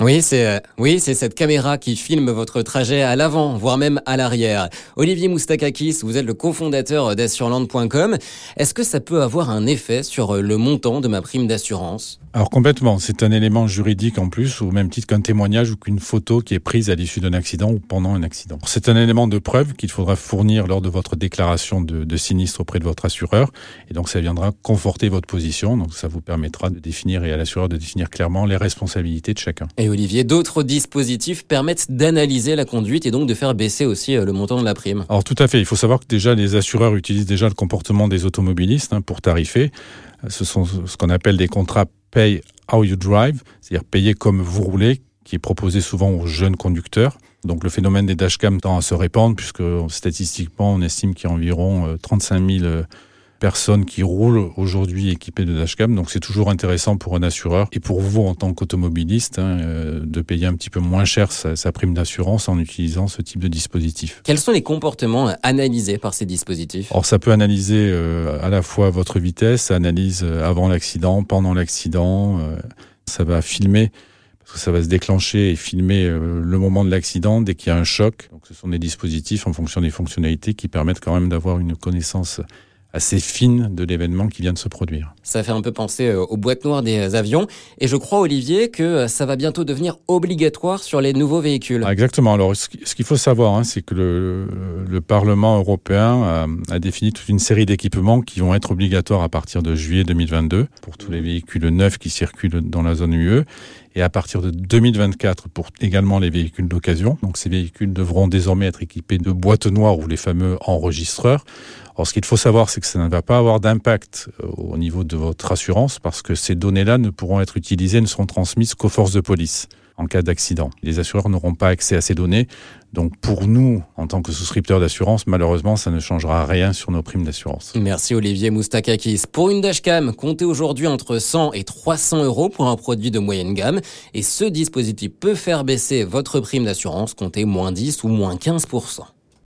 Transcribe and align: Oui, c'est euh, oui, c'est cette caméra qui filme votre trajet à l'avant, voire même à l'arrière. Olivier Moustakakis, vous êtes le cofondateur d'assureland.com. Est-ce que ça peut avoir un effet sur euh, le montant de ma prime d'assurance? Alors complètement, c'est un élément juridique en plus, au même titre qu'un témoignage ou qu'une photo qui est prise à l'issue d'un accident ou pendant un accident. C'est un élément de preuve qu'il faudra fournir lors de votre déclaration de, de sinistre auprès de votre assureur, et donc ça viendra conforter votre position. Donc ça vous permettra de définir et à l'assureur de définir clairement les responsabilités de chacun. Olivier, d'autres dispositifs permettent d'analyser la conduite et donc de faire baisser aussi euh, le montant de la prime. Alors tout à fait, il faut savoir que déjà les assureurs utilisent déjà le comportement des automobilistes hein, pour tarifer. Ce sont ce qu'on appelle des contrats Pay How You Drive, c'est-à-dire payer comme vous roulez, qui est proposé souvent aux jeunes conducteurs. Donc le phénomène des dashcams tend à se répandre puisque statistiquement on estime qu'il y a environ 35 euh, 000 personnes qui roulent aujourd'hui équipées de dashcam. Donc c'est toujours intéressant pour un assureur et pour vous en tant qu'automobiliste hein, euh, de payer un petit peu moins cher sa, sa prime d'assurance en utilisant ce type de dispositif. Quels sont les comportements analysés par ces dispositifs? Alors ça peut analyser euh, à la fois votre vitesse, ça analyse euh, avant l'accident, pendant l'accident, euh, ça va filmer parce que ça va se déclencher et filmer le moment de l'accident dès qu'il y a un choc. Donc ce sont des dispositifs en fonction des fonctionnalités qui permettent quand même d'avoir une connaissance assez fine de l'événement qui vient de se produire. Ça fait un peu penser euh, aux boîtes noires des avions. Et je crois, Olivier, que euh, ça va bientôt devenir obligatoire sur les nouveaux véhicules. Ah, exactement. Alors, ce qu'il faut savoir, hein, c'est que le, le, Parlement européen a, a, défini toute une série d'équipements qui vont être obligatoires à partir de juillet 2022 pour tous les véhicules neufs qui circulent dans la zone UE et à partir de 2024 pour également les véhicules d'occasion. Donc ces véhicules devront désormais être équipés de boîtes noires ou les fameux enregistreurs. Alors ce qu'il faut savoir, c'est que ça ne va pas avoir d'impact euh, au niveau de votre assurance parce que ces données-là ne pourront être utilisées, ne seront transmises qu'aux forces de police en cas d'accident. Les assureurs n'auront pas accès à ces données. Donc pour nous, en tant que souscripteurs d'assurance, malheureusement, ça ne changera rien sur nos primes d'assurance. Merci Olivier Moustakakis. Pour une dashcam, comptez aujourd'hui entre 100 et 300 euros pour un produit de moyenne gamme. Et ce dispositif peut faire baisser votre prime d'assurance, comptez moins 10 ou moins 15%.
Oui, 0.00 0.22
c'est 0.22 0.46
euh, 0.46 0.60
oui, 0.78 0.98
c'est 0.98 1.12
cette 1.12 1.34
caméra 1.34 1.76
qui 1.76 1.94
filme 1.94 2.30
votre 2.30 2.62
trajet 2.62 3.02
à 3.02 3.16
l'avant, 3.16 3.58
voire 3.58 3.76
même 3.76 4.00
à 4.06 4.16
l'arrière. 4.16 4.70
Olivier 4.96 5.28
Moustakakis, 5.28 5.98
vous 6.02 6.16
êtes 6.16 6.24
le 6.24 6.32
cofondateur 6.32 7.14
d'assureland.com. 7.14 8.16
Est-ce 8.56 8.72
que 8.72 8.82
ça 8.82 9.00
peut 9.00 9.20
avoir 9.20 9.50
un 9.50 9.66
effet 9.66 10.02
sur 10.02 10.36
euh, 10.36 10.40
le 10.40 10.56
montant 10.56 11.02
de 11.02 11.08
ma 11.08 11.20
prime 11.20 11.46
d'assurance? 11.46 12.18
Alors 12.32 12.48
complètement, 12.48 12.98
c'est 12.98 13.24
un 13.24 13.30
élément 13.32 13.66
juridique 13.66 14.16
en 14.16 14.28
plus, 14.28 14.62
au 14.62 14.70
même 14.70 14.88
titre 14.88 15.08
qu'un 15.08 15.20
témoignage 15.20 15.72
ou 15.72 15.76
qu'une 15.76 15.98
photo 15.98 16.40
qui 16.40 16.54
est 16.54 16.60
prise 16.60 16.88
à 16.88 16.94
l'issue 16.94 17.20
d'un 17.20 17.32
accident 17.32 17.70
ou 17.72 17.80
pendant 17.80 18.14
un 18.14 18.22
accident. 18.22 18.58
C'est 18.64 18.88
un 18.88 18.96
élément 18.96 19.26
de 19.26 19.38
preuve 19.38 19.74
qu'il 19.74 19.90
faudra 19.90 20.14
fournir 20.14 20.68
lors 20.68 20.80
de 20.80 20.88
votre 20.88 21.16
déclaration 21.16 21.80
de, 21.80 22.04
de 22.04 22.16
sinistre 22.16 22.60
auprès 22.60 22.78
de 22.78 22.84
votre 22.84 23.04
assureur, 23.04 23.50
et 23.90 23.94
donc 23.94 24.08
ça 24.08 24.20
viendra 24.20 24.52
conforter 24.62 25.08
votre 25.08 25.26
position. 25.26 25.76
Donc 25.76 25.92
ça 25.92 26.06
vous 26.06 26.20
permettra 26.20 26.70
de 26.70 26.78
définir 26.78 27.24
et 27.24 27.32
à 27.32 27.36
l'assureur 27.36 27.68
de 27.68 27.76
définir 27.76 28.08
clairement 28.08 28.46
les 28.46 28.56
responsabilités 28.56 29.34
de 29.34 29.38
chacun. 29.38 29.66
Olivier, 29.90 30.24
d'autres 30.24 30.62
dispositifs 30.62 31.44
permettent 31.44 31.86
d'analyser 31.90 32.56
la 32.56 32.64
conduite 32.64 33.06
et 33.06 33.10
donc 33.10 33.28
de 33.28 33.34
faire 33.34 33.54
baisser 33.54 33.84
aussi 33.84 34.16
euh, 34.16 34.24
le 34.24 34.32
montant 34.32 34.58
de 34.58 34.64
la 34.64 34.74
prime. 34.74 35.04
Alors 35.08 35.24
tout 35.24 35.34
à 35.38 35.48
fait, 35.48 35.58
il 35.58 35.66
faut 35.66 35.76
savoir 35.76 36.00
que 36.00 36.06
déjà 36.08 36.34
les 36.34 36.54
assureurs 36.54 36.96
utilisent 36.96 37.26
déjà 37.26 37.48
le 37.48 37.54
comportement 37.54 38.08
des 38.08 38.24
automobilistes 38.24 38.92
hein, 38.92 39.00
pour 39.00 39.20
tarifer. 39.20 39.70
Ce 40.28 40.44
sont 40.44 40.64
ce 40.64 40.96
qu'on 40.96 41.10
appelle 41.10 41.36
des 41.36 41.48
contrats 41.48 41.86
Pay 42.10 42.42
How 42.72 42.84
You 42.84 42.96
Drive, 42.96 43.42
c'est-à-dire 43.60 43.84
payer 43.84 44.14
comme 44.14 44.40
vous 44.40 44.62
roulez, 44.62 45.00
qui 45.24 45.36
est 45.36 45.40
proposé 45.40 45.80
souvent 45.80 46.10
aux 46.10 46.26
jeunes 46.26 46.56
conducteurs. 46.56 47.18
Donc 47.44 47.64
le 47.64 47.70
phénomène 47.70 48.06
des 48.06 48.14
dashcams 48.14 48.60
tend 48.60 48.76
à 48.76 48.82
se 48.82 48.94
répandre 48.94 49.34
puisque 49.34 49.62
statistiquement 49.88 50.74
on 50.74 50.82
estime 50.82 51.14
qu'il 51.14 51.28
y 51.28 51.32
a 51.32 51.34
environ 51.34 51.96
35 52.02 52.36
euh, 52.36 52.58
000 52.58 52.82
personnes 53.40 53.84
qui 53.84 54.04
roulent 54.04 54.50
aujourd'hui 54.56 55.10
équipées 55.10 55.44
de 55.44 55.54
dashcam. 55.54 55.94
Donc 55.94 56.10
c'est 56.10 56.20
toujours 56.20 56.50
intéressant 56.50 56.96
pour 56.96 57.16
un 57.16 57.22
assureur 57.22 57.66
et 57.72 57.80
pour 57.80 58.00
vous 58.00 58.22
en 58.22 58.34
tant 58.36 58.54
qu'automobiliste 58.54 59.38
hein, 59.38 59.58
euh, 59.58 60.00
de 60.04 60.20
payer 60.20 60.46
un 60.46 60.54
petit 60.54 60.70
peu 60.70 60.80
moins 60.80 61.04
cher 61.04 61.32
sa, 61.32 61.56
sa 61.56 61.72
prime 61.72 61.94
d'assurance 61.94 62.48
en 62.48 62.58
utilisant 62.58 63.08
ce 63.08 63.22
type 63.22 63.40
de 63.40 63.48
dispositif. 63.48 64.20
Quels 64.24 64.38
sont 64.38 64.52
les 64.52 64.62
comportements 64.62 65.34
analysés 65.42 65.98
par 65.98 66.14
ces 66.14 66.26
dispositifs? 66.26 66.92
Alors 66.92 67.06
ça 67.06 67.18
peut 67.18 67.32
analyser 67.32 67.88
euh, 67.90 68.38
à 68.42 68.48
la 68.48 68.62
fois 68.62 68.90
votre 68.90 69.18
vitesse, 69.18 69.62
ça 69.62 69.76
analyse 69.76 70.20
euh, 70.22 70.46
avant 70.48 70.68
l'accident, 70.68 71.22
pendant 71.24 71.54
l'accident, 71.54 72.38
euh, 72.40 72.56
ça 73.06 73.24
va 73.24 73.42
filmer 73.42 73.90
parce 74.40 74.52
que 74.52 74.58
ça 74.58 74.72
va 74.72 74.82
se 74.82 74.88
déclencher 74.88 75.50
et 75.50 75.56
filmer 75.56 76.08
le 76.08 76.58
moment 76.58 76.84
de 76.84 76.90
l'accident 76.90 77.40
dès 77.40 77.54
qu'il 77.54 77.68
y 77.68 77.70
a 77.70 77.76
un 77.76 77.84
choc. 77.84 78.28
Donc 78.32 78.42
ce 78.48 78.54
sont 78.54 78.66
des 78.66 78.80
dispositifs 78.80 79.46
en 79.46 79.52
fonction 79.52 79.80
des 79.80 79.90
fonctionnalités 79.90 80.54
qui 80.54 80.66
permettent 80.66 80.98
quand 80.98 81.14
même 81.14 81.28
d'avoir 81.28 81.60
une 81.60 81.76
connaissance 81.76 82.40
assez 82.92 83.20
fine 83.20 83.74
de 83.74 83.84
l'événement 83.84 84.28
qui 84.28 84.42
vient 84.42 84.52
de 84.52 84.58
se 84.58 84.68
produire. 84.68 85.14
Ça 85.22 85.42
fait 85.42 85.52
un 85.52 85.60
peu 85.60 85.72
penser 85.72 86.08
euh, 86.08 86.22
aux 86.22 86.36
boîtes 86.36 86.64
noires 86.64 86.82
des 86.82 87.14
avions. 87.14 87.46
Et 87.78 87.88
je 87.88 87.96
crois, 87.96 88.20
Olivier, 88.20 88.70
que 88.70 88.82
euh, 88.82 89.08
ça 89.08 89.26
va 89.26 89.36
bientôt 89.36 89.64
devenir 89.64 89.98
obligatoire 90.08 90.82
sur 90.82 91.00
les 91.00 91.12
nouveaux 91.12 91.40
véhicules. 91.40 91.82
Ah, 91.86 91.92
exactement. 91.92 92.34
Alors, 92.34 92.54
ce 92.56 92.94
qu'il 92.94 93.04
faut 93.04 93.16
savoir, 93.16 93.54
hein, 93.54 93.64
c'est 93.64 93.82
que 93.82 93.94
le, 93.94 94.46
le, 94.88 95.00
Parlement 95.00 95.58
européen 95.58 96.22
a, 96.22 96.46
a, 96.74 96.78
défini 96.78 97.12
toute 97.12 97.28
une 97.28 97.38
série 97.38 97.66
d'équipements 97.66 98.20
qui 98.20 98.40
vont 98.40 98.54
être 98.54 98.72
obligatoires 98.72 99.22
à 99.22 99.28
partir 99.28 99.62
de 99.62 99.74
juillet 99.74 100.04
2022 100.04 100.66
pour 100.82 100.96
tous 100.96 101.10
les 101.10 101.20
véhicules 101.20 101.66
neufs 101.68 101.98
qui 101.98 102.10
circulent 102.10 102.60
dans 102.60 102.82
la 102.82 102.94
zone 102.94 103.14
UE 103.14 103.44
et 103.94 104.02
à 104.02 104.08
partir 104.08 104.40
de 104.40 104.50
2024 104.50 105.48
pour 105.48 105.68
également 105.80 106.18
les 106.18 106.30
véhicules 106.30 106.68
d'occasion. 106.68 107.18
Donc 107.22 107.36
ces 107.36 107.48
véhicules 107.48 107.92
devront 107.92 108.28
désormais 108.28 108.66
être 108.66 108.82
équipés 108.82 109.18
de 109.18 109.32
boîtes 109.32 109.66
noires 109.66 109.98
ou 109.98 110.06
les 110.06 110.16
fameux 110.16 110.58
enregistreurs. 110.60 111.44
Alors 112.00 112.08
ce 112.08 112.14
qu'il 112.14 112.24
faut 112.24 112.38
savoir, 112.38 112.70
c'est 112.70 112.80
que 112.80 112.86
ça 112.86 112.98
ne 112.98 113.10
va 113.10 113.20
pas 113.20 113.36
avoir 113.36 113.60
d'impact 113.60 114.30
euh, 114.42 114.46
au 114.56 114.78
niveau 114.78 115.04
de 115.04 115.18
votre 115.18 115.52
assurance 115.52 115.98
parce 115.98 116.22
que 116.22 116.34
ces 116.34 116.54
données-là 116.54 116.96
ne 116.96 117.10
pourront 117.10 117.42
être 117.42 117.58
utilisées, 117.58 118.00
ne 118.00 118.06
seront 118.06 118.24
transmises 118.24 118.74
qu'aux 118.74 118.88
forces 118.88 119.12
de 119.12 119.20
police 119.20 119.68
en 119.98 120.06
cas 120.06 120.22
d'accident. 120.22 120.70
Les 120.82 120.98
assureurs 120.98 121.28
n'auront 121.28 121.54
pas 121.54 121.68
accès 121.68 121.96
à 121.96 122.00
ces 122.00 122.14
données. 122.14 122.48
Donc 122.94 123.18
pour 123.18 123.46
nous, 123.46 123.82
en 123.98 124.06
tant 124.06 124.22
que 124.22 124.32
souscripteurs 124.32 124.80
d'assurance, 124.80 125.26
malheureusement, 125.26 125.76
ça 125.76 125.90
ne 125.90 126.00
changera 126.00 126.46
rien 126.46 126.72
sur 126.72 126.90
nos 126.90 127.02
primes 127.02 127.24
d'assurance. 127.24 127.74
Merci 127.76 128.14
Olivier 128.14 128.48
Moustakakis. 128.48 129.24
Pour 129.30 129.50
une 129.50 129.60
dashcam, 129.60 130.14
comptez 130.14 130.46
aujourd'hui 130.46 130.86
entre 130.86 131.18
100 131.18 131.52
et 131.52 131.64
300 131.64 132.24
euros 132.24 132.48
pour 132.48 132.66
un 132.66 132.76
produit 132.76 133.10
de 133.10 133.18
moyenne 133.18 133.52
gamme. 133.52 133.82
Et 134.14 134.22
ce 134.22 134.46
dispositif 134.46 135.10
peut 135.20 135.34
faire 135.34 135.64
baisser 135.64 136.04
votre 136.04 136.40
prime 136.40 136.64
d'assurance, 136.64 137.12
comptez 137.12 137.44
moins 137.44 137.72
10 137.72 138.04
ou 138.04 138.08
moins 138.08 138.36
15%. 138.36 139.02